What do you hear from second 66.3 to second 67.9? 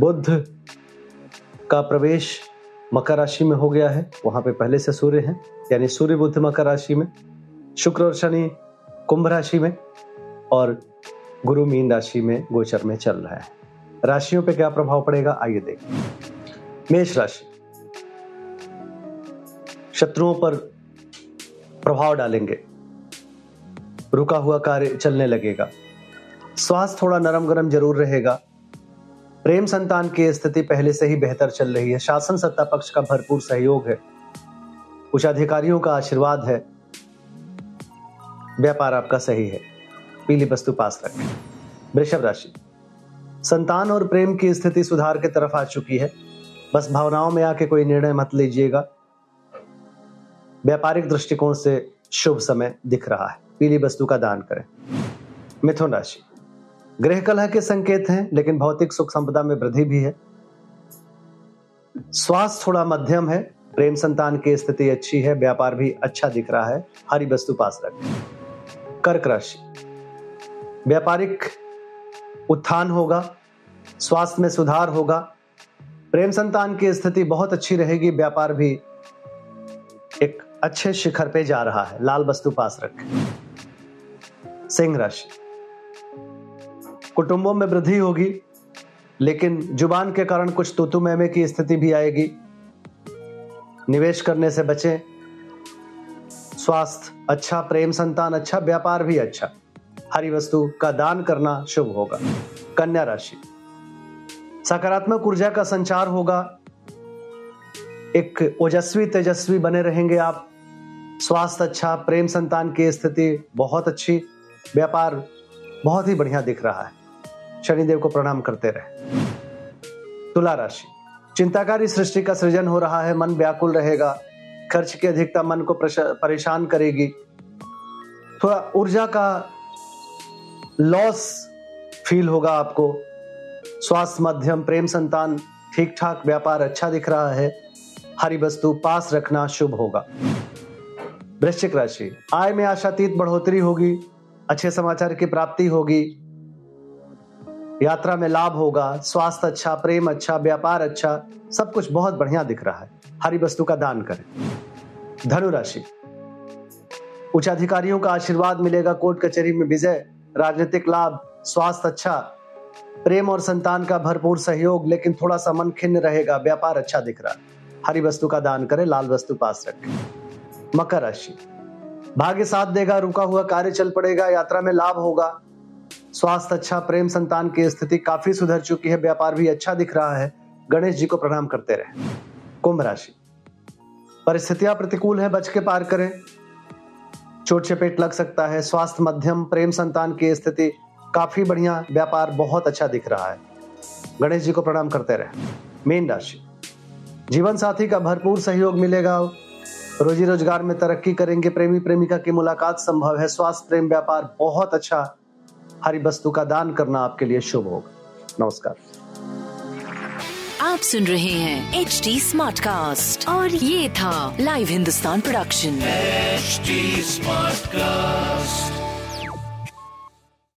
रहा है, हरी वस्तु पास